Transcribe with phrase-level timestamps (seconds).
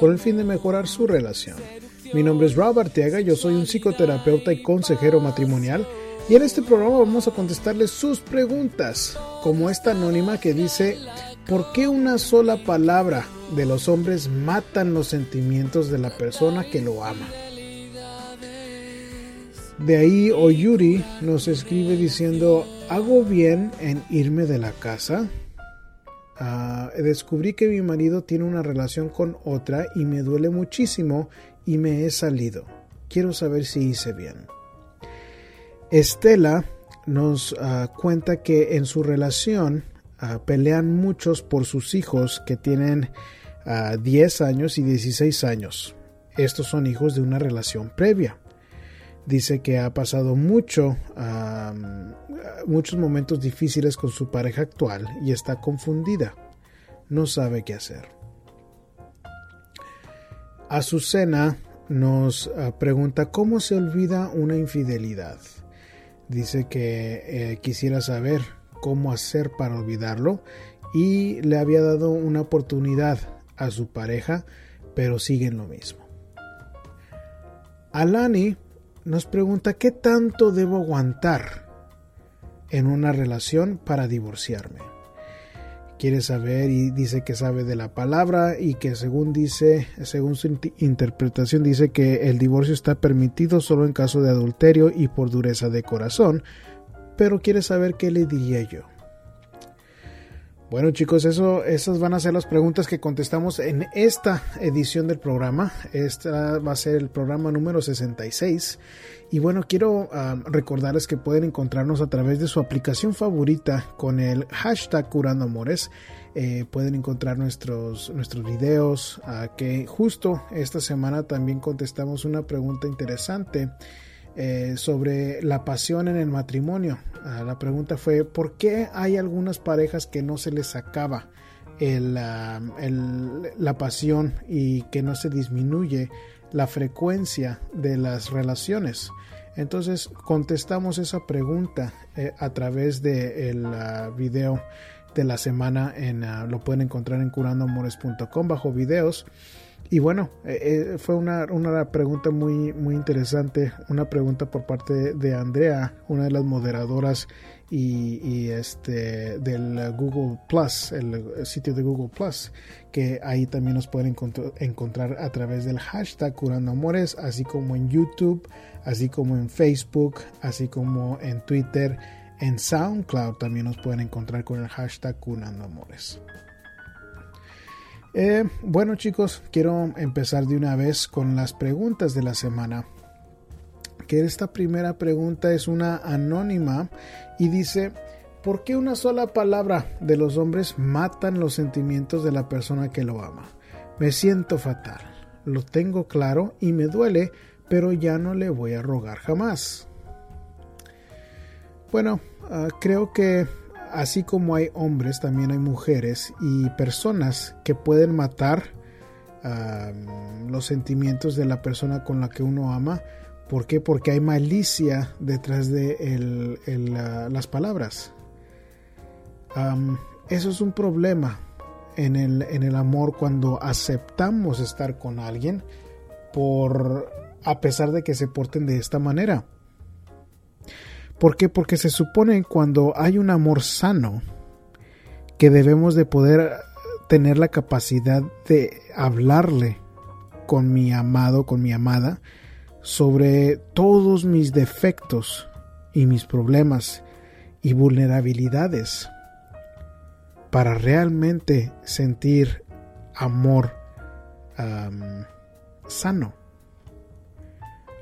[0.00, 1.58] con el fin de mejorar su relación.
[2.14, 5.86] Mi nombre es Rob Arteaga, yo soy un psicoterapeuta y consejero matrimonial
[6.26, 10.96] y en este programa vamos a contestarles sus preguntas, como esta anónima que dice,
[11.46, 16.80] ¿por qué una sola palabra de los hombres matan los sentimientos de la persona que
[16.80, 17.28] lo ama?
[19.78, 25.28] De ahí Oyuri nos escribe diciendo, ¿hago bien en irme de la casa?
[26.42, 31.28] Ah, descubrí que mi marido tiene una relación con otra y me duele muchísimo
[31.66, 32.64] y me he salido.
[33.10, 34.46] Quiero saber si hice bien.
[35.90, 36.64] Estela
[37.04, 39.84] nos ah, cuenta que en su relación
[40.18, 43.10] ah, pelean muchos por sus hijos que tienen
[44.02, 45.94] 10 años y 16 años.
[46.38, 48.38] Estos son hijos de una relación previa.
[49.26, 50.96] Dice que ha pasado mucho,
[52.66, 56.34] muchos momentos difíciles con su pareja actual y está confundida.
[57.08, 58.08] No sabe qué hacer.
[60.68, 65.38] Azucena nos ah, pregunta cómo se olvida una infidelidad.
[66.28, 68.40] Dice que eh, quisiera saber
[68.80, 70.42] cómo hacer para olvidarlo
[70.94, 73.18] y le había dado una oportunidad
[73.56, 74.46] a su pareja,
[74.94, 76.06] pero siguen lo mismo.
[77.92, 78.56] Alani
[79.04, 81.68] nos pregunta qué tanto debo aguantar
[82.70, 84.80] en una relación para divorciarme.
[85.98, 90.58] Quiere saber y dice que sabe de la palabra y que según dice, según su
[90.78, 95.68] interpretación dice que el divorcio está permitido solo en caso de adulterio y por dureza
[95.68, 96.42] de corazón,
[97.18, 98.84] pero quiere saber qué le diría yo.
[100.70, 105.18] Bueno chicos, eso, esas van a ser las preguntas que contestamos en esta edición del
[105.18, 105.72] programa.
[105.92, 108.78] Esta va a ser el programa número 66.
[109.32, 114.20] Y bueno, quiero ah, recordarles que pueden encontrarnos a través de su aplicación favorita con
[114.20, 115.90] el hashtag Curando Amores.
[116.36, 119.20] Eh, pueden encontrar nuestros, nuestros videos,
[119.56, 123.68] que justo esta semana también contestamos una pregunta interesante
[124.36, 126.98] eh, sobre la pasión en el matrimonio.
[127.24, 131.28] Ah, la pregunta fue, ¿por qué hay algunas parejas que no se les acaba
[131.80, 132.60] ah,
[133.58, 136.10] la pasión y que no se disminuye
[136.52, 139.10] la frecuencia de las relaciones?
[139.56, 144.62] Entonces contestamos esa pregunta eh, a través del de ah, video
[145.14, 149.26] de la semana en lo pueden encontrar en curandoamores.com bajo videos.
[149.92, 151.46] Y bueno, eh, eh, fue una,
[151.90, 157.26] pregunta muy, muy interesante, una pregunta por parte de Andrea, una de las moderadoras
[157.70, 162.52] y, este del Google Plus, el sitio de Google Plus,
[162.92, 164.14] que ahí también nos pueden
[164.60, 168.46] encontrar a través del hashtag Curando Amores, así como en YouTube,
[168.84, 171.98] así como en Facebook, así como en Twitter,
[172.40, 176.20] en SoundCloud también nos pueden encontrar con el hashtag Curando Amores.
[178.12, 182.86] Eh, bueno chicos, quiero empezar de una vez con las preguntas de la semana.
[184.08, 186.90] Que esta primera pregunta es una anónima
[187.38, 187.92] y dice,
[188.42, 193.04] ¿por qué una sola palabra de los hombres matan los sentimientos de la persona que
[193.04, 193.48] lo ama?
[194.00, 195.00] Me siento fatal,
[195.44, 197.30] lo tengo claro y me duele,
[197.68, 199.89] pero ya no le voy a rogar jamás.
[201.92, 202.20] Bueno,
[202.50, 203.46] ah, creo que
[203.92, 208.78] así como hay hombres, también hay mujeres y personas que pueden matar
[210.48, 213.00] los sentimientos de la persona con la que uno ama.
[213.48, 213.80] ¿Por qué?
[213.80, 216.58] Porque hay malicia detrás de
[217.30, 218.12] las palabras.
[220.28, 221.40] eso es un problema
[221.96, 225.62] en el, en el amor cuando aceptamos estar con alguien
[226.32, 227.10] por
[227.42, 229.46] a pesar de que se porten de esta manera.
[231.20, 231.50] ¿Por qué?
[231.50, 234.22] Porque se supone cuando hay un amor sano
[235.36, 236.52] que debemos de poder
[237.10, 239.78] tener la capacidad de hablarle
[240.46, 242.22] con mi amado, con mi amada,
[242.80, 245.46] sobre todos mis defectos
[245.92, 247.04] y mis problemas
[247.60, 249.10] y vulnerabilidades
[250.50, 252.64] para realmente sentir
[253.14, 253.74] amor
[255.86, 256.39] sano.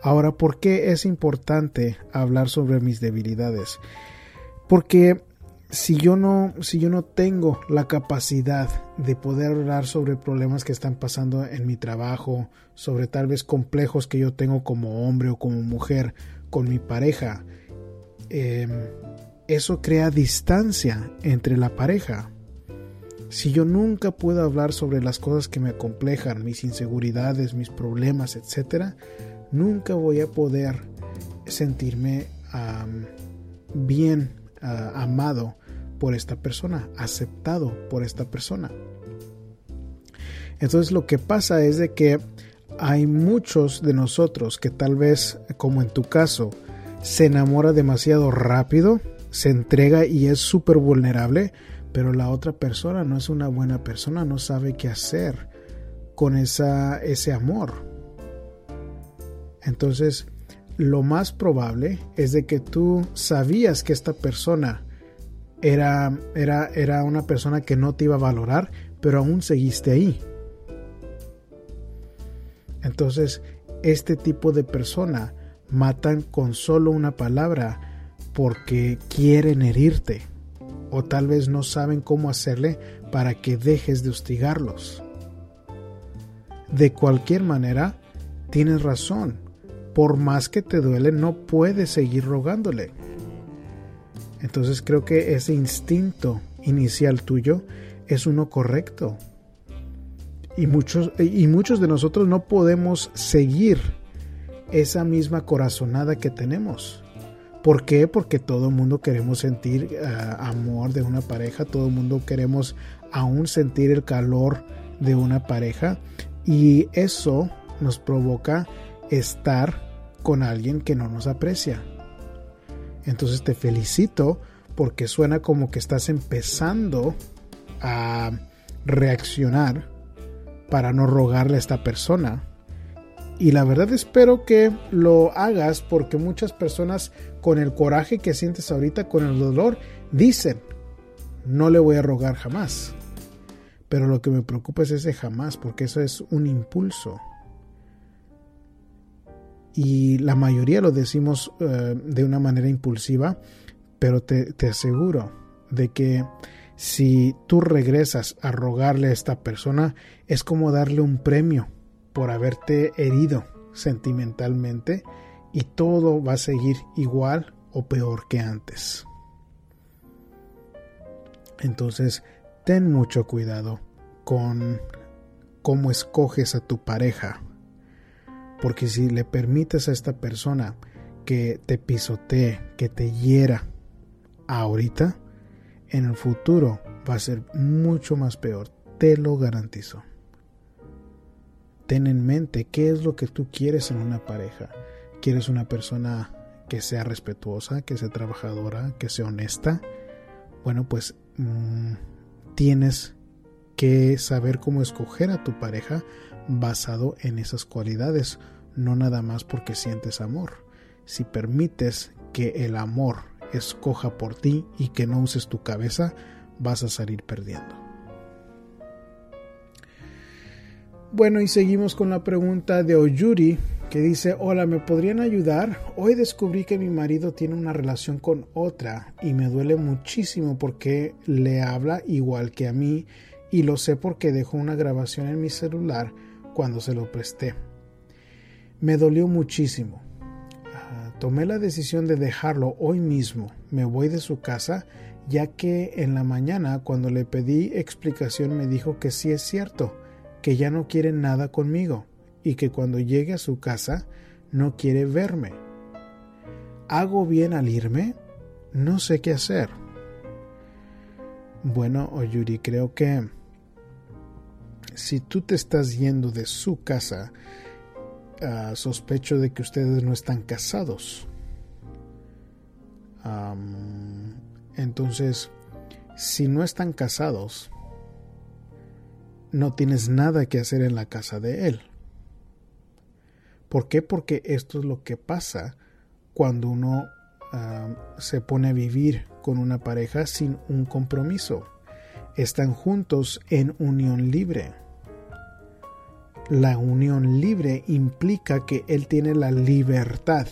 [0.02, 3.78] Ahora, ¿por qué es importante hablar sobre mis debilidades?
[4.68, 5.20] Porque
[5.70, 10.72] si yo no, si yo no tengo la capacidad de poder hablar sobre problemas que
[10.72, 15.36] están pasando en mi trabajo, sobre tal vez complejos que yo tengo como hombre o
[15.36, 16.14] como mujer
[16.48, 17.44] con mi pareja,
[18.30, 18.70] em,
[19.46, 22.30] eso crea distancia entre la pareja.
[23.30, 28.36] Si yo nunca puedo hablar sobre las cosas que me acomplejan, mis inseguridades, mis problemas,
[28.36, 28.94] etc.,
[29.52, 30.76] nunca voy a poder
[31.46, 32.26] sentirme
[33.74, 35.56] bien amado
[35.98, 38.70] por esta persona, aceptado por esta persona.
[40.60, 42.18] Entonces lo que pasa es de que
[42.78, 46.50] hay muchos de nosotros que tal vez, como en tu caso,
[47.02, 49.00] se enamora demasiado rápido,
[49.30, 51.52] se entrega y es súper vulnerable,
[51.92, 55.48] pero la otra persona no es una buena persona, no sabe qué hacer
[56.14, 57.97] con esa, ese amor.
[59.68, 60.26] Entonces,
[60.78, 64.82] lo más probable es de que tú sabías que esta persona
[65.60, 68.70] era, era, era una persona que no te iba a valorar,
[69.02, 70.18] pero aún seguiste ahí.
[72.82, 73.42] Entonces,
[73.82, 75.34] este tipo de persona
[75.68, 80.22] matan con solo una palabra porque quieren herirte
[80.90, 82.78] o tal vez no saben cómo hacerle
[83.12, 85.02] para que dejes de hostigarlos.
[86.72, 87.96] De cualquier manera,
[88.48, 89.47] tienes razón.
[89.98, 92.92] Por más que te duele, no puedes seguir rogándole.
[94.40, 97.64] Entonces creo que ese instinto inicial tuyo
[98.06, 99.16] es uno correcto.
[100.56, 103.80] Y muchos, y muchos de nosotros no podemos seguir
[104.70, 107.02] esa misma corazonada que tenemos.
[107.64, 108.06] ¿Por qué?
[108.06, 110.00] Porque todo el mundo queremos sentir eh,
[110.38, 112.76] amor de una pareja, todo el mundo queremos
[113.10, 114.62] aún sentir el calor
[115.00, 115.98] de una pareja
[116.44, 117.50] y eso
[117.80, 118.68] nos provoca
[119.10, 119.87] estar
[120.28, 121.82] con alguien que no nos aprecia.
[123.06, 124.38] Entonces te felicito
[124.74, 127.14] porque suena como que estás empezando
[127.80, 128.32] a
[128.84, 129.88] reaccionar
[130.68, 132.44] para no rogarle a esta persona.
[133.38, 137.10] Y la verdad espero que lo hagas porque muchas personas
[137.40, 139.78] con el coraje que sientes ahorita, con el dolor,
[140.12, 140.60] dicen,
[141.46, 142.92] no le voy a rogar jamás.
[143.88, 147.18] Pero lo que me preocupa es ese jamás porque eso es un impulso
[149.78, 153.38] y la mayoría lo decimos eh, de una manera impulsiva,
[154.00, 155.30] pero te, te aseguro
[155.70, 156.24] de que
[156.74, 159.94] si tú regresas a rogarle a esta persona,
[160.26, 161.68] es como darle un premio
[162.12, 165.04] por haberte herido sentimentalmente
[165.52, 169.04] y todo va a seguir igual o peor que antes.
[171.60, 172.24] Entonces,
[172.64, 173.78] ten mucho cuidado
[174.24, 174.80] con
[175.62, 177.42] cómo escoges a tu pareja
[178.60, 180.76] porque si le permites a esta persona
[181.24, 183.64] que te pisotee, que te hiera
[184.46, 185.18] ahorita,
[185.88, 188.68] en el futuro va a ser mucho más peor.
[188.98, 190.02] Te lo garantizo.
[191.86, 194.70] Ten en mente qué es lo que tú quieres en una pareja.
[195.22, 196.34] ¿Quieres una persona
[196.68, 199.80] que sea respetuosa, que sea trabajadora, que sea honesta?
[200.64, 201.94] Bueno, pues mm,
[202.54, 203.14] tienes
[203.76, 206.02] que saber cómo escoger a tu pareja
[206.48, 208.38] basado en esas cualidades,
[208.74, 210.64] no nada más porque sientes amor.
[211.04, 213.16] Si permites que el amor
[213.52, 216.14] escoja por ti y que no uses tu cabeza,
[216.58, 217.74] vas a salir perdiendo.
[221.10, 223.58] Bueno, y seguimos con la pregunta de Oyuri,
[223.88, 225.80] que dice, hola, ¿me podrían ayudar?
[225.96, 231.14] Hoy descubrí que mi marido tiene una relación con otra y me duele muchísimo porque
[231.24, 233.06] le habla igual que a mí
[233.50, 236.12] y lo sé porque dejó una grabación en mi celular
[236.54, 237.54] cuando se lo presté.
[238.80, 240.02] Me dolió muchísimo.
[240.74, 243.52] Ah, tomé la decisión de dejarlo hoy mismo.
[243.70, 244.86] Me voy de su casa
[245.28, 249.94] ya que en la mañana cuando le pedí explicación me dijo que sí es cierto,
[250.40, 252.06] que ya no quiere nada conmigo
[252.42, 254.06] y que cuando llegue a su casa
[254.52, 255.52] no quiere verme.
[256.88, 258.14] ¿Hago bien al irme?
[258.72, 259.68] No sé qué hacer.
[261.62, 263.28] Bueno, Oyuri, creo que
[264.98, 267.32] si tú te estás yendo de su casa,
[268.42, 271.26] uh, sospecho de que ustedes no están casados.
[274.76, 275.50] entonces,
[276.16, 277.70] si no están casados,
[279.52, 281.80] no tienes nada que hacer en la casa de él.
[283.68, 284.02] ¿Por qué?
[284.02, 285.76] Porque esto es lo que pasa
[286.32, 287.06] cuando uno
[288.18, 291.66] se pone a vivir con una pareja sin un compromiso.
[292.36, 294.72] Están juntos en unión libre
[296.50, 300.46] la unión libre implica que él tiene la libertad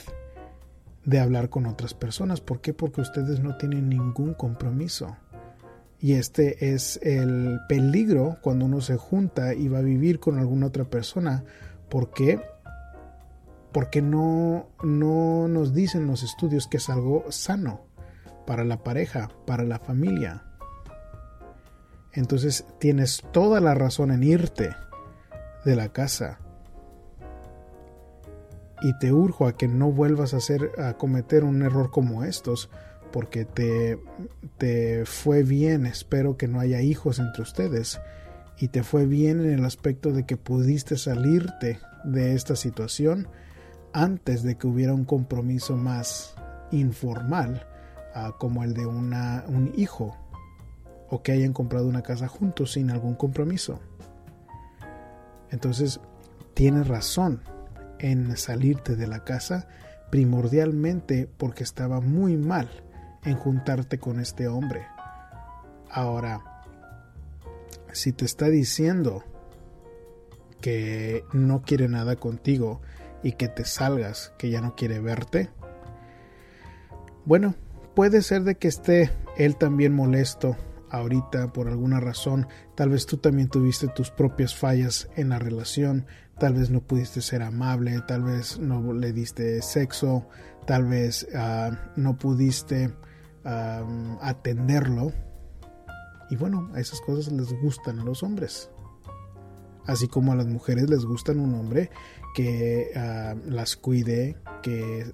[1.05, 2.41] de hablar con otras personas.
[2.41, 2.75] ¿Por qué?
[2.75, 5.17] Porque ustedes no tienen ningún compromiso.
[5.99, 10.67] Y este es el peligro cuando uno se junta y va a vivir con alguna
[10.67, 11.45] otra persona.
[11.89, 12.43] ¿Por qué?
[13.73, 17.87] Porque no, no nos dicen los estudios que es algo sano
[18.47, 20.43] para la pareja, para la familia.
[22.13, 24.75] Entonces tienes toda la razón en irte
[25.67, 26.39] de la casa.
[28.81, 32.71] Y te urjo a que no vuelvas a hacer a cometer un error como estos,
[33.13, 33.99] porque te,
[34.59, 38.01] te fue bien, espero que no haya hijos entre ustedes,
[38.59, 43.29] y te fue bien en el aspecto de que pudiste salirte de esta situación
[43.93, 46.35] antes de que hubiera un compromiso más
[46.71, 47.67] informal
[48.15, 50.17] ah, como el de una, un hijo
[51.09, 53.81] o que hayan comprado una casa juntos sin algún compromiso.
[55.51, 56.01] Entonces,
[56.55, 57.43] tienes razón
[57.99, 59.69] en salirte de la casa
[60.11, 62.69] primordialmente porque estaba muy mal
[63.25, 64.87] en juntarte con este hombre.
[65.91, 66.63] Ahora,
[67.93, 69.25] si te está diciendo
[70.61, 72.81] que no quiere nada contigo
[73.23, 75.51] y que te salgas, que ya no quiere verte,
[77.25, 77.55] bueno,
[77.95, 80.57] puede ser de que esté él también molesto
[80.91, 86.07] ahorita por alguna razón, tal vez tú también tuviste tus propias fallas en la relación,
[86.39, 90.27] tal vez no pudiste ser amable, tal vez no le diste sexo,
[90.67, 92.93] tal vez uh, no pudiste
[94.21, 95.13] atenderlo.
[96.31, 98.71] Y bueno, a esas cosas les gustan a los hombres.
[99.85, 101.91] Así como a las mujeres les gustan un hombre
[102.35, 105.07] que uh, las cuide, que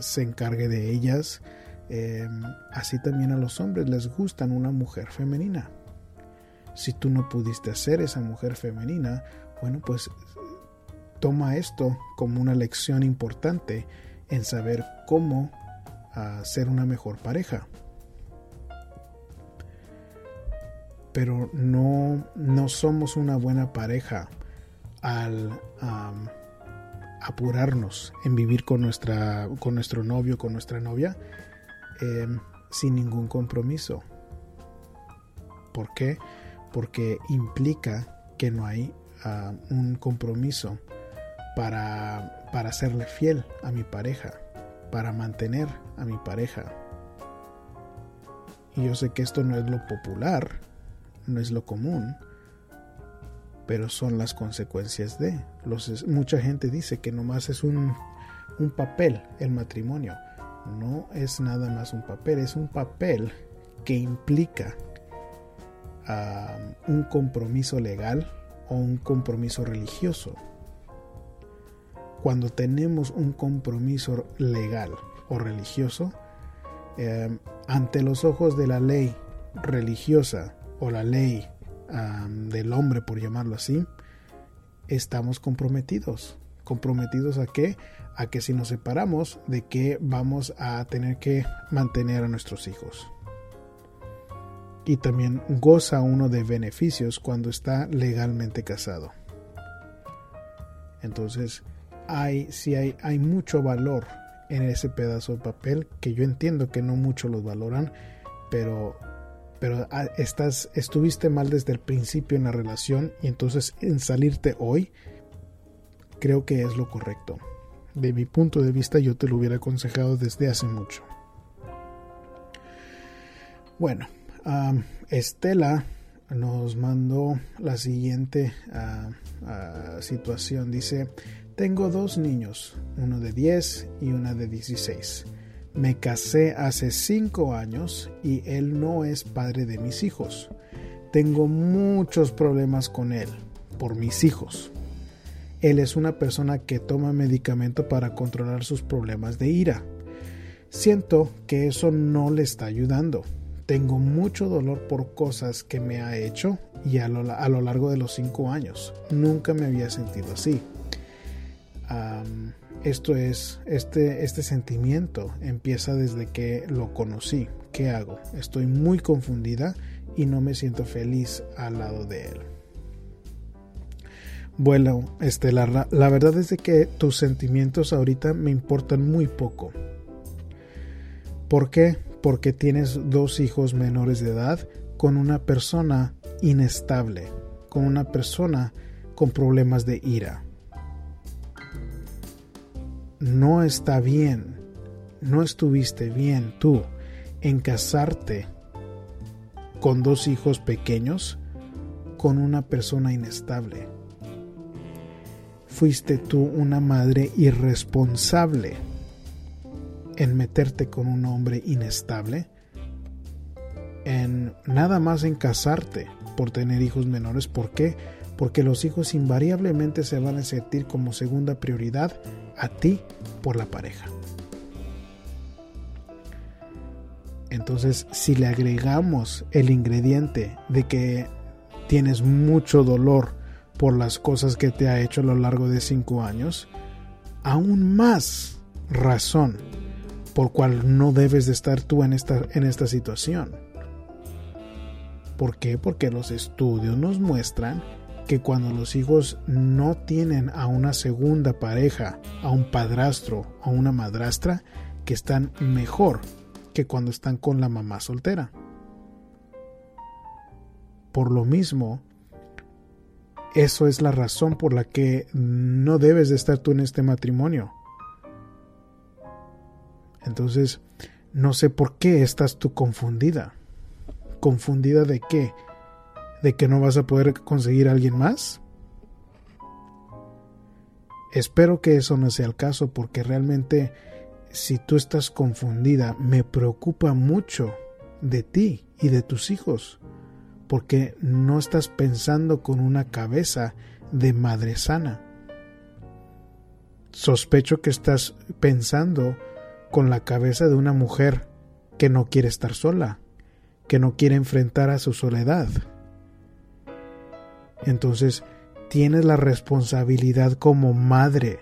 [0.00, 1.42] se encargue de ellas,
[1.88, 2.42] Em,
[2.72, 5.70] así también a los hombres les gustan una mujer femenina.
[6.74, 9.24] Si tú no pudiste ser esa mujer femenina,
[9.60, 10.10] bueno, pues
[11.18, 13.86] toma esto como una lección importante
[14.28, 15.50] en saber cómo
[16.14, 17.66] uh, ser una mejor pareja.
[21.12, 24.28] Pero no, no somos una buena pareja
[25.00, 25.58] al
[27.20, 31.16] apurarnos en vivir con, nuestra, con nuestro novio, con nuestra novia,
[32.00, 32.38] Em,
[32.70, 34.02] sin ningún compromiso.
[35.72, 36.18] ¿Por qué?
[36.72, 40.78] Porque implica que no hay ah, un compromiso
[41.56, 44.34] para, para serle fiel a mi pareja,
[44.92, 46.66] para mantener a mi pareja.
[48.76, 50.60] Y yo sé que esto no es lo popular,
[51.26, 52.16] no es lo común,
[53.66, 55.44] pero son las consecuencias de.
[55.64, 57.92] Los, mucha gente dice que nomás es un,
[58.60, 60.16] un papel el matrimonio
[60.66, 63.32] no es nada más un papel, es un papel
[63.84, 64.76] que implica
[66.86, 68.30] un compromiso legal
[68.68, 70.34] o un compromiso religioso.
[72.22, 74.92] Cuando tenemos un compromiso legal
[75.28, 76.12] o religioso,
[76.96, 79.14] em, ante los ojos de la ley
[79.54, 81.46] religiosa o la ley
[82.50, 83.86] del hombre, por llamarlo así,
[84.88, 86.38] estamos comprometidos.
[86.68, 87.78] ¿Comprometidos a qué?
[88.18, 93.08] a que si nos separamos, de que vamos a tener que mantener a nuestros hijos.
[94.84, 99.12] Y también goza uno de beneficios cuando está legalmente casado.
[101.00, 101.62] Entonces,
[102.08, 104.08] hay, si hay, hay mucho valor
[104.50, 107.92] en ese pedazo de papel que yo entiendo que no mucho los valoran,
[108.50, 108.96] pero
[109.60, 114.54] pero ah, estás estuviste mal desde el principio en la relación y entonces en salirte
[114.58, 114.92] hoy
[116.18, 117.38] creo que es lo correcto
[118.00, 121.02] de mi punto de vista yo te lo hubiera aconsejado desde hace mucho.
[123.78, 124.06] Bueno,
[125.08, 125.84] Estela
[126.30, 128.52] nos mandó la siguiente
[130.00, 130.70] situación.
[130.70, 131.08] Dice,
[131.54, 135.26] tengo dos niños, uno de 10 y una de 16.
[135.74, 140.50] Me casé hace 5 años y él no es padre de mis hijos.
[141.12, 143.28] Tengo muchos problemas con él
[143.78, 144.72] por mis hijos.
[145.60, 149.82] Él es una persona que toma medicamento para controlar sus problemas de ira.
[150.70, 153.24] Siento que eso no le está ayudando.
[153.66, 157.22] Tengo mucho dolor por cosas que me ha hecho y a lo,
[157.60, 158.94] largo de los cinco años.
[159.10, 160.60] Nunca me había sentido así.
[162.84, 167.48] esto es, este, este sentimiento empieza desde que lo conocí.
[167.72, 168.20] ¿Qué hago?
[168.38, 169.74] Estoy muy confundida
[170.16, 172.57] y no me siento feliz al lado de él.
[174.58, 179.72] Bueno, Estela, la verdad es de que tus sentimientos ahorita me importan muy poco.
[181.48, 181.96] ¿Por qué?
[182.22, 187.28] Porque tienes dos hijos menores de edad con una persona inestable,
[187.68, 188.74] con una persona
[189.14, 190.44] con problemas de ira.
[193.20, 194.58] No está bien
[195.20, 196.82] no estuviste bien tú
[197.40, 198.46] en casarte
[199.80, 201.38] con dos hijos pequeños
[202.16, 203.97] con una persona inestable.
[205.78, 208.74] Fuiste tú una madre irresponsable
[210.16, 212.48] en meterte con un hombre inestable,
[214.04, 217.46] en nada más en casarte por tener hijos menores.
[217.46, 217.96] ¿Por qué?
[218.36, 222.12] Porque los hijos invariablemente se van a sentir como segunda prioridad
[222.56, 222.98] a ti
[223.40, 224.06] por la pareja.
[227.50, 231.28] Entonces, si le agregamos el ingrediente de que
[231.86, 233.37] tienes mucho dolor
[233.78, 236.68] por las cosas que te ha hecho a lo largo de cinco años,
[237.42, 238.58] aún más
[238.90, 239.56] razón
[240.34, 243.56] por cual no debes de estar tú en esta, en esta situación.
[245.36, 245.78] ¿Por qué?
[245.78, 247.82] Porque los estudios nos muestran
[248.26, 253.90] que cuando los hijos no tienen a una segunda pareja, a un padrastro, a una
[253.90, 254.62] madrastra,
[255.04, 256.20] que están mejor
[256.74, 258.52] que cuando están con la mamá soltera.
[261.10, 262.00] Por lo mismo,
[263.58, 267.72] eso es la razón por la que no debes de estar tú en este matrimonio.
[270.24, 270.80] Entonces,
[271.32, 273.54] no sé por qué estás tú confundida.
[274.38, 275.52] ¿Confundida de qué?
[276.40, 278.60] ¿De que no vas a poder conseguir a alguien más?
[281.32, 283.92] Espero que eso no sea el caso porque realmente
[284.50, 287.74] si tú estás confundida, me preocupa mucho
[288.20, 289.98] de ti y de tus hijos,
[290.68, 293.74] porque no estás pensando con una cabeza
[294.12, 295.20] de madre sana.
[297.10, 299.36] Sospecho que estás pensando
[299.90, 301.48] con la cabeza de una mujer
[301.96, 303.18] que no quiere estar sola,
[303.88, 305.68] que no quiere enfrentar a su soledad.
[307.84, 308.44] Entonces,
[308.90, 311.60] tienes la responsabilidad como madre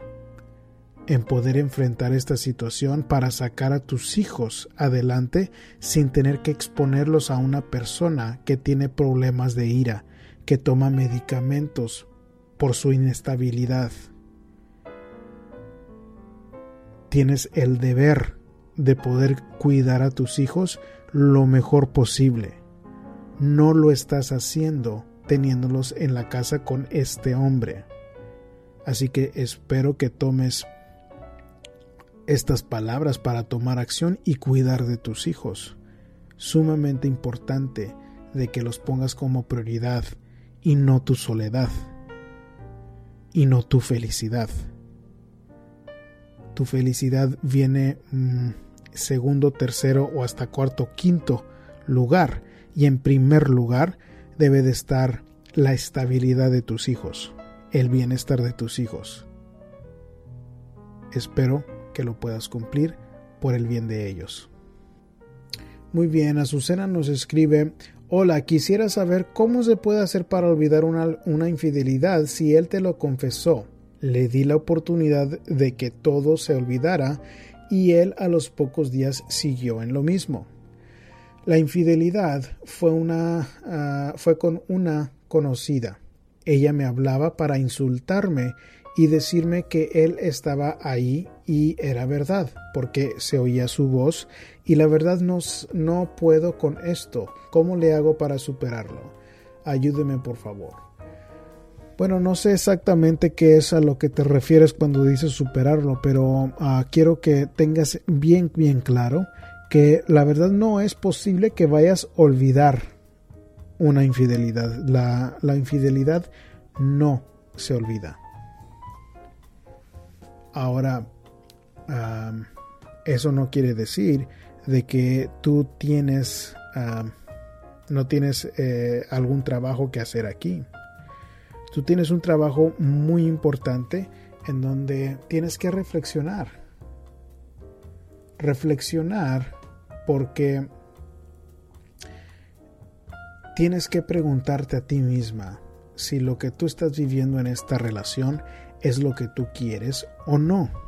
[1.07, 7.31] en poder enfrentar esta situación para sacar a tus hijos adelante sin tener que exponerlos
[7.31, 10.05] a una persona que tiene problemas de ira,
[10.45, 12.09] que toma medicamentos
[12.57, 13.93] por su inestabilidad.
[17.09, 18.37] Tienes el deber
[18.77, 20.81] de poder cuidar a tus hijos
[21.13, 22.55] lo mejor posible.
[23.39, 27.85] No lo estás haciendo teniéndolos en la casa con este hombre.
[28.85, 30.67] Así que espero que tomes
[32.27, 35.77] estas palabras para tomar acción y cuidar de tus hijos.
[36.37, 37.95] Sumamente importante
[38.35, 40.05] de que los pongas como prioridad
[40.61, 41.71] y no tu soledad
[43.33, 44.51] y no tu felicidad.
[46.55, 48.51] Tu felicidad viene mm,
[48.93, 51.45] segundo, tercero o hasta cuarto, quinto
[51.87, 52.43] lugar
[52.75, 53.99] y en primer lugar
[54.39, 55.23] debe de estar
[55.55, 57.33] la estabilidad de tus hijos,
[57.73, 59.27] el bienestar de tus hijos.
[61.13, 61.65] Espero
[61.97, 62.95] que lo puedas cumplir
[63.41, 64.51] por el bien de ellos.
[65.95, 67.73] Muy bien, Azucena nos escribe,
[68.11, 72.81] hola, quisiera saber cómo se puede hacer para olvidar una, una infidelidad si él te
[72.81, 73.67] lo confesó.
[74.01, 77.23] Le di la oportunidad de que todo se olvidara
[77.71, 80.47] y él a los pocos días siguió en lo mismo.
[81.47, 85.99] La infidelidad fue una ah, fue con una conocida.
[86.45, 88.53] Ella me hablaba para insultarme
[88.99, 94.29] y decirme que él estaba ahí y era verdad, porque se oía su voz
[94.65, 95.39] y la verdad no,
[95.73, 97.33] no puedo con esto.
[97.51, 99.13] ¿Cómo le hago para superarlo?
[99.65, 100.75] Ayúdeme por favor.
[101.97, 106.53] Bueno, no sé exactamente qué es a lo que te refieres cuando dices superarlo, pero
[106.59, 109.27] ah, quiero que tengas bien, bien claro
[109.71, 112.83] que la verdad no es posible que vayas a olvidar
[113.79, 114.75] una infidelidad.
[114.87, 116.27] La, la infidelidad
[116.79, 117.23] no
[117.57, 118.19] se olvida.
[120.53, 121.07] Ahora,
[123.05, 124.29] eso no quiere decir
[124.67, 126.57] de que tú tienes,
[127.89, 130.65] no tienes eh, algún trabajo que hacer aquí.
[131.73, 134.09] Tú tienes un trabajo muy importante
[134.47, 136.49] en donde tienes que reflexionar.
[138.39, 139.55] Reflexionar
[140.07, 140.69] porque
[143.55, 145.61] tienes que preguntarte a ti misma
[145.97, 148.43] si lo que tú estás viviendo en esta relación
[148.83, 150.86] es lo que tú quieres o no.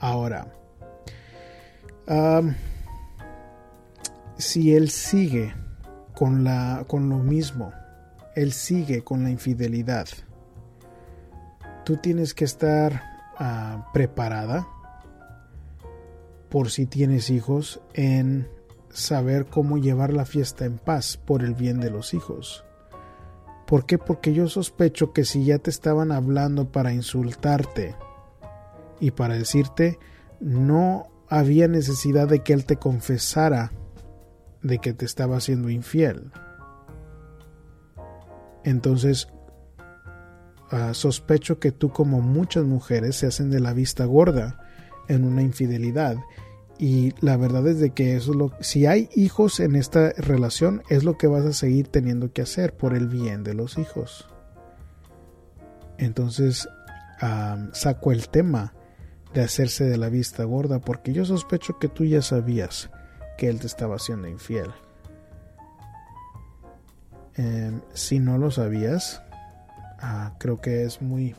[0.00, 0.46] Ahora,
[4.36, 5.54] si él sigue
[6.14, 7.72] con, la, con lo mismo,
[8.34, 10.06] él sigue con la infidelidad,
[11.84, 13.02] tú tienes que estar
[13.38, 14.68] ah, preparada
[16.48, 18.48] por si tienes hijos en
[18.90, 22.64] saber cómo llevar la fiesta en paz por el bien de los hijos.
[23.66, 23.98] ¿Por qué?
[23.98, 27.96] Porque yo sospecho que si ya te estaban hablando para insultarte,
[29.00, 29.98] y para decirte
[30.40, 33.72] no había necesidad de que él te confesara
[34.62, 36.32] de que te estaba haciendo infiel.
[38.64, 39.28] Entonces,
[40.70, 44.58] ah, sospecho que tú como muchas mujeres se hacen de la vista gorda
[45.08, 46.16] en una infidelidad.
[46.78, 50.82] Y la verdad es de que eso es lo si hay hijos en esta relación
[50.88, 54.28] es lo que vas a seguir teniendo que hacer por el bien de los hijos.
[55.98, 56.68] Entonces
[57.72, 58.74] saco el tema
[59.38, 62.90] de hacerse de la vista gorda porque yo sospecho que tú ya sabías
[63.36, 64.70] que él te estaba haciendo infiel
[67.36, 69.22] em, si no lo sabías
[70.00, 71.34] ah, creo que es muy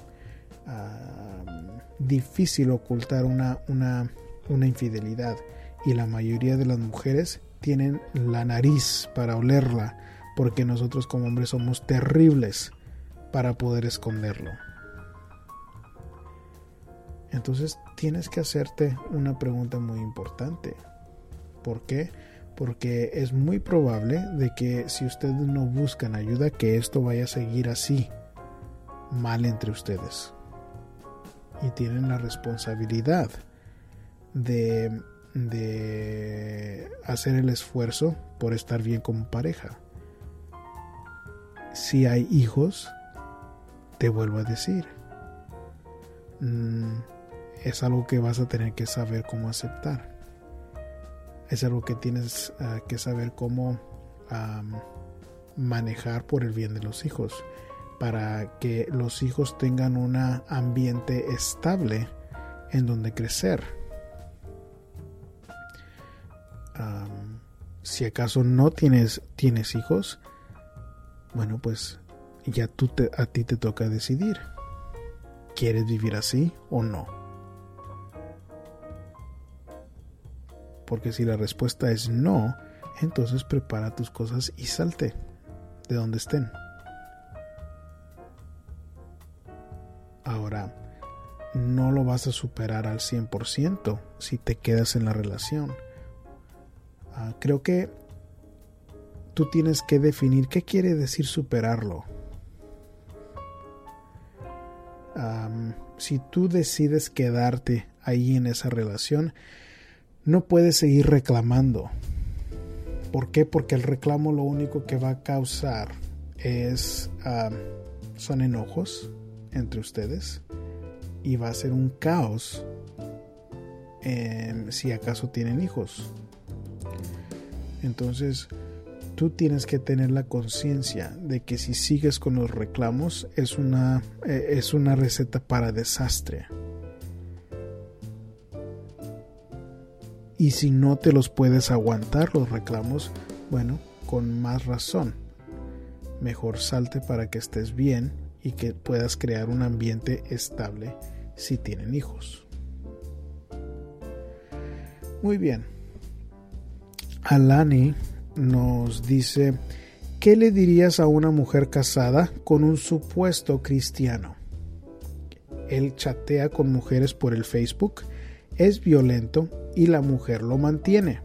[1.97, 4.09] difícil ocultar una, una
[4.49, 5.37] una infidelidad
[5.85, 9.97] y la mayoría de las mujeres tienen la nariz para olerla
[10.35, 12.71] porque nosotros como hombres somos terribles
[13.31, 14.51] para poder esconderlo.
[17.31, 20.75] Entonces tienes que hacerte una pregunta muy importante.
[21.63, 22.11] ¿Por qué?
[22.55, 27.27] Porque es muy probable de que si ustedes no buscan ayuda, que esto vaya a
[27.27, 28.09] seguir así,
[29.11, 30.33] mal entre ustedes.
[31.61, 33.29] Y tienen la responsabilidad
[34.33, 35.01] de,
[35.33, 39.77] de hacer el esfuerzo por estar bien como pareja.
[41.73, 42.89] Si hay hijos,
[43.99, 44.85] te vuelvo a decir,
[46.39, 46.93] mm,
[47.63, 50.17] es algo que vas a tener que saber cómo aceptar.
[51.49, 53.79] Es algo que tienes ah, que saber cómo
[55.55, 57.33] manejar por el bien de los hijos,
[57.99, 62.07] para que los hijos tengan un ambiente estable
[62.71, 63.63] en donde crecer
[67.89, 70.19] si acaso no tienes, tienes hijos,
[71.33, 71.99] bueno, pues
[72.45, 74.39] ya tú te, a ti te toca decidir.
[75.55, 77.18] ¿Quieres vivir así o no?
[80.89, 82.53] Porque si la respuesta es no,
[83.01, 85.15] entonces prepara tus cosas y salte
[85.87, 86.51] de donde estén.
[90.25, 90.75] Ahora,
[91.53, 95.73] no lo vas a superar al 100% si te quedas en la relación
[97.19, 97.89] Ah, creo que
[99.33, 102.05] tú tienes que definir qué quiere decir superarlo.
[105.97, 109.33] si tú decides quedarte ahí en esa relación,
[110.29, 111.89] no puedes seguir reclamando.
[113.11, 113.45] ¿Por qué?
[113.45, 115.89] Porque el reclamo lo único que va a causar
[116.37, 117.09] es
[118.15, 119.11] son enojos
[119.51, 120.41] entre ustedes
[121.23, 122.63] y va a ser un caos
[124.69, 126.13] si acaso tienen hijos.
[127.81, 128.47] Entonces,
[129.15, 134.01] tú tienes que tener la conciencia de que si sigues con los reclamos es una,
[134.25, 136.45] eh, es una receta para desastre.
[140.39, 143.11] Y si no te los puedes aguantar los reclamos,
[143.51, 145.13] bueno, con más razón.
[146.21, 150.95] Mejor salte para que estés bien y que puedas crear un ambiente estable
[151.35, 152.47] si tienen hijos.
[155.21, 155.65] Muy bien.
[157.23, 157.93] Alani
[158.37, 159.55] nos dice,
[160.21, 164.37] ¿qué le dirías a una mujer casada con un supuesto cristiano?
[165.67, 168.03] Él chatea con mujeres por el Facebook,
[168.59, 171.21] es violento y la mujer lo mantiene.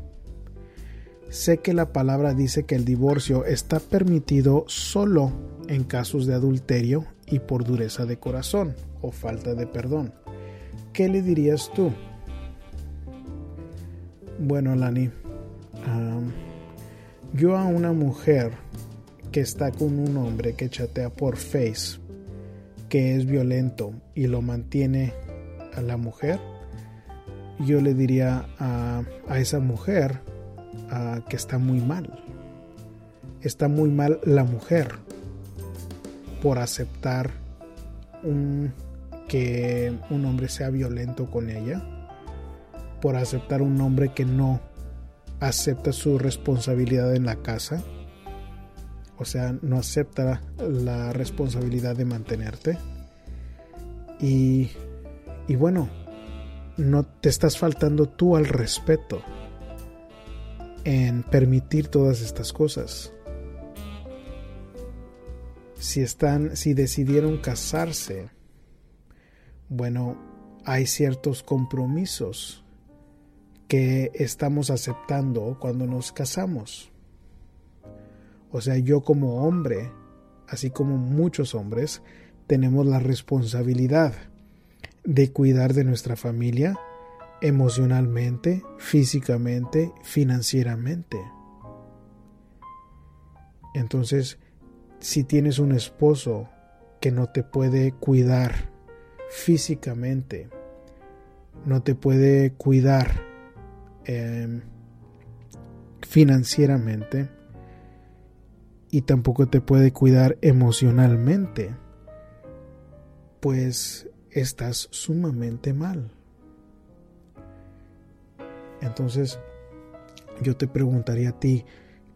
[1.29, 5.33] Sé que la palabra dice que el divorcio está permitido solo
[5.69, 10.15] en casos de adulterio y por dureza de corazón o falta de perdón.
[10.95, 11.93] ¿Qué le dirías tú?
[14.39, 15.11] Bueno, Alani
[17.35, 18.53] yo a una mujer
[19.33, 21.99] que está con un hombre que chatea por Face,
[22.89, 25.13] que es violento y lo mantiene
[25.75, 26.39] a la mujer,
[27.61, 29.03] yo le diría a,
[29.37, 30.21] esa mujer
[31.29, 32.23] que está muy mal.
[33.41, 34.89] Está muy mal la mujer
[36.43, 37.31] por aceptar
[39.29, 41.83] que un hombre sea violento con ella,
[43.01, 44.61] por aceptar un hombre que no
[45.41, 47.83] acepta su responsabilidad en la casa,
[49.19, 52.79] o sea, no acepta la responsabilidad de mantenerte.
[54.21, 54.71] Y,
[55.47, 55.89] y bueno,
[56.77, 59.23] no te estás faltando tú al respeto
[60.85, 63.13] en permitir todas estas cosas.
[65.79, 68.31] Si están, si decidieron casarse,
[69.69, 70.17] bueno,
[70.65, 72.65] hay ciertos compromisos
[73.69, 76.91] que estamos aceptando cuando nos casamos.
[78.51, 79.91] O sea, yo como hombre,
[80.49, 82.03] así como muchos hombres,
[82.47, 84.15] tenemos la responsabilidad
[85.05, 86.79] de cuidar de nuestra familia
[87.41, 91.19] emocionalmente, físicamente, financieramente.
[93.75, 94.39] Entonces,
[95.01, 96.49] si tienes un esposo
[97.01, 98.71] que no te puede cuidar
[99.29, 100.49] físicamente,
[101.67, 103.21] no te puede cuidar
[104.07, 104.63] em,
[106.01, 107.29] financieramente
[108.91, 111.75] y tampoco te puede cuidar emocionalmente,
[113.41, 116.11] pues estás sumamente mal.
[118.81, 119.39] Entonces,
[120.43, 121.65] yo te preguntaría a ti,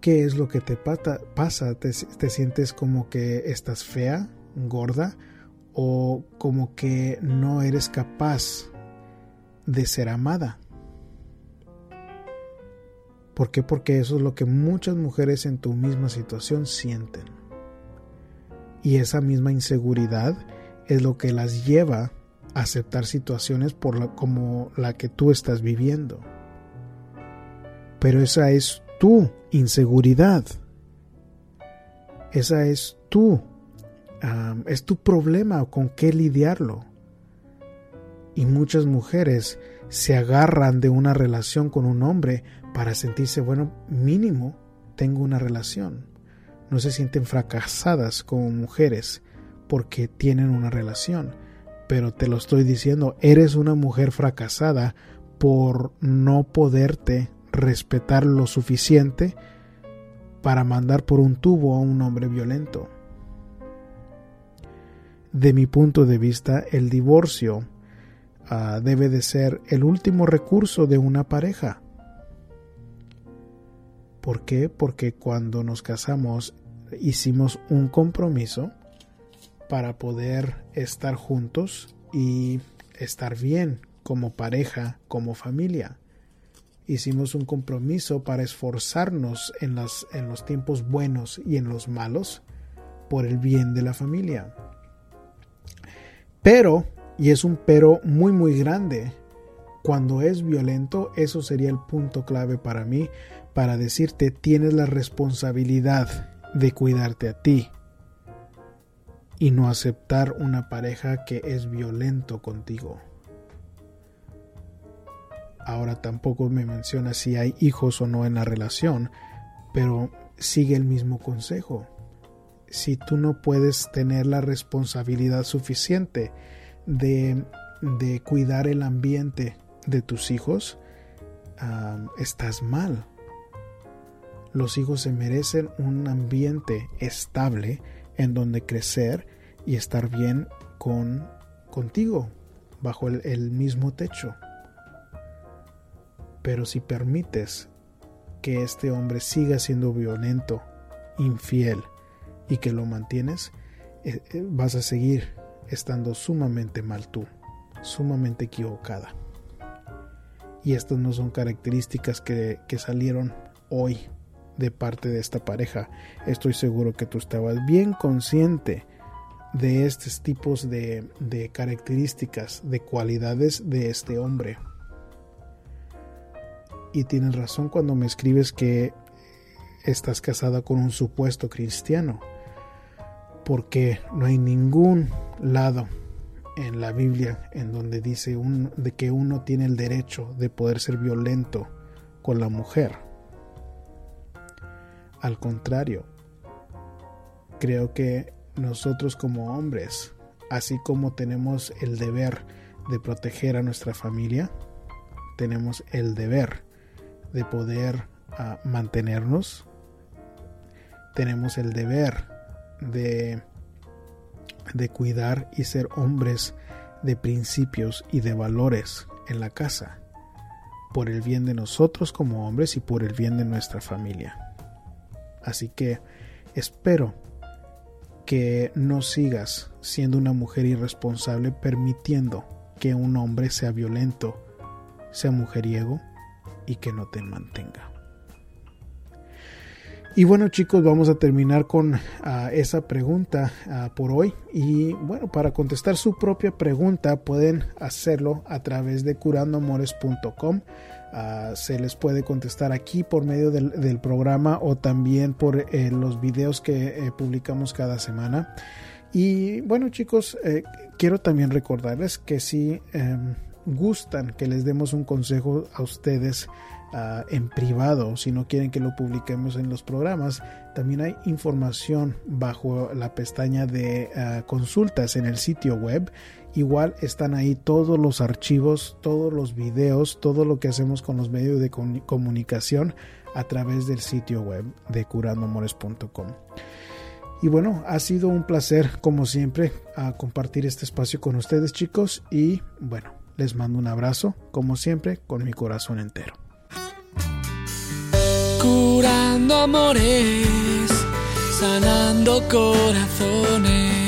[0.00, 1.74] ¿qué es lo que te pasa?
[1.74, 5.16] ¿Te, ¿Te, sientes como que estás fea, gorda?
[5.72, 8.70] ¿O como que no eres capaz
[9.66, 10.58] de ser amada?
[13.34, 13.62] ¿Por qué?
[13.62, 17.24] Porque eso es lo que muchas mujeres en tu misma situación sienten.
[18.82, 20.36] Y esa misma inseguridad
[20.88, 22.12] es lo que las lleva
[22.54, 23.76] a aceptar situaciones
[24.14, 26.20] como la que tú estás viviendo.
[28.00, 30.44] Pero esa es tu inseguridad.
[32.32, 33.40] Esa es tu,
[34.66, 36.84] es tu problema con qué lidiarlo.
[38.34, 44.56] Y muchas mujeres se agarran de una relación con un hombre para sentirse, bueno, mínimo
[44.96, 46.06] tengo una relación.
[46.70, 49.22] No se sienten fracasadas como mujeres
[49.68, 51.34] porque tienen una relación.
[51.86, 54.94] Pero te lo estoy diciendo, eres una mujer fracasada
[55.38, 59.34] por no poderte respetar lo suficiente
[60.42, 62.88] para mandar por un tubo a un hombre violento.
[65.32, 67.58] De mi punto de vista, el divorcio
[68.50, 71.82] uh, debe de ser el último recurso de una pareja.
[74.20, 74.68] ¿Por qué?
[74.68, 76.54] Porque cuando nos casamos
[77.00, 78.72] hicimos un compromiso
[79.68, 82.60] para poder estar juntos y
[82.98, 85.98] estar bien como pareja, como familia
[86.88, 92.42] hicimos un compromiso para esforzarnos en, las, en los tiempos buenos y en los malos
[93.08, 94.54] por el bien de la familia.
[96.42, 96.86] Pero,
[97.18, 99.12] y es un pero muy muy grande,
[99.84, 103.08] cuando es violento, eso sería el punto clave para mí,
[103.52, 107.68] para decirte tienes la responsabilidad de cuidarte a ti
[109.38, 113.00] y no aceptar una pareja que es violento contigo.
[115.58, 119.10] Ahora tampoco me menciona si hay hijos o no en la relación,
[119.74, 121.86] pero sigue el mismo consejo.
[122.68, 126.32] Si tú no puedes tener la responsabilidad suficiente
[126.86, 127.44] de,
[127.82, 130.78] de cuidar el ambiente de tus hijos,
[132.18, 133.04] estás mal.
[134.52, 137.82] Los hijos se merecen un ambiente estable
[138.18, 139.26] en donde crecer
[139.64, 141.26] y estar bien con
[141.70, 142.28] contigo,
[142.80, 144.34] bajo el mismo techo.
[146.42, 147.68] Pero si permites
[148.42, 150.62] que este hombre siga siendo violento,
[151.18, 151.82] infiel
[152.48, 153.52] y que lo mantienes,
[154.04, 155.34] eh, eh, vas a seguir
[155.68, 157.26] estando sumamente mal tú,
[157.82, 159.14] sumamente equivocada.
[160.64, 163.34] Y estas no son características que, salieron
[163.70, 163.98] hoy
[164.58, 165.88] de parte de esta pareja.
[166.26, 168.84] Estoy seguro que tú estabas bien consciente
[169.54, 174.58] de estos tipos de, características, de cualidades de este hombre
[176.92, 178.92] y tienes razón cuando me escribes que
[179.84, 182.20] estás casada con un supuesto cristiano,
[183.44, 185.88] porque no hay ningún lado
[186.56, 190.80] en la Biblia en donde dice un, de que uno tiene el derecho de poder
[190.80, 191.68] ser violento
[192.22, 193.07] con la mujer.
[195.20, 196.04] Al contrario,
[197.58, 200.12] creo que nosotros como hombres,
[200.50, 202.44] así como tenemos el deber
[202.90, 204.50] de proteger a nuestra familia,
[205.36, 206.62] tenemos el deber
[207.32, 209.66] de poder ah, mantenernos,
[211.14, 212.24] tenemos el deber
[212.80, 213.42] de,
[214.74, 216.54] de cuidar y ser hombres
[217.02, 219.98] de principios y de valores en la casa,
[220.94, 224.47] por el bien de nosotros como hombres y por el bien de nuestra familia.
[225.42, 226.00] Así que
[226.54, 227.14] espero
[228.26, 232.44] que no sigas siendo una mujer irresponsable permitiendo
[232.78, 234.36] que un hombre sea violento,
[235.10, 236.00] sea mujeriego
[236.66, 237.90] y que no te mantenga.
[240.18, 244.34] Y bueno chicos, vamos a terminar con ah, esa pregunta ah, por hoy.
[244.52, 250.60] Y bueno, para contestar su propia pregunta pueden hacerlo a través de curandoamores.com.
[251.12, 256.20] Ah, se les puede contestar aquí por medio del, programa o también por eh, los
[256.20, 258.54] videos que eh, publicamos cada semana.
[259.12, 260.62] Y bueno chicos, eh,
[260.98, 266.48] quiero también recordarles que si em, gustan que les demos un consejo a ustedes
[266.92, 270.42] uh, en privado, si no quieren que lo publiquemos en los programas,
[270.74, 276.10] también hay información bajo la pestaña de uh, consultas en el sitio web.
[276.54, 281.30] Igual están ahí todos los archivos, todos los videos, todo lo que hacemos con los
[281.30, 282.94] medios de comunicación
[283.34, 286.28] a través del sitio web de curandoamores.com.
[287.40, 292.24] Y bueno, ha sido un placer como siempre a compartir este espacio con ustedes chicos
[292.30, 296.34] y bueno, les mando un abrazo como siempre con mi corazón entero.
[298.60, 300.88] Curando amores,
[301.60, 304.07] sanando corazones.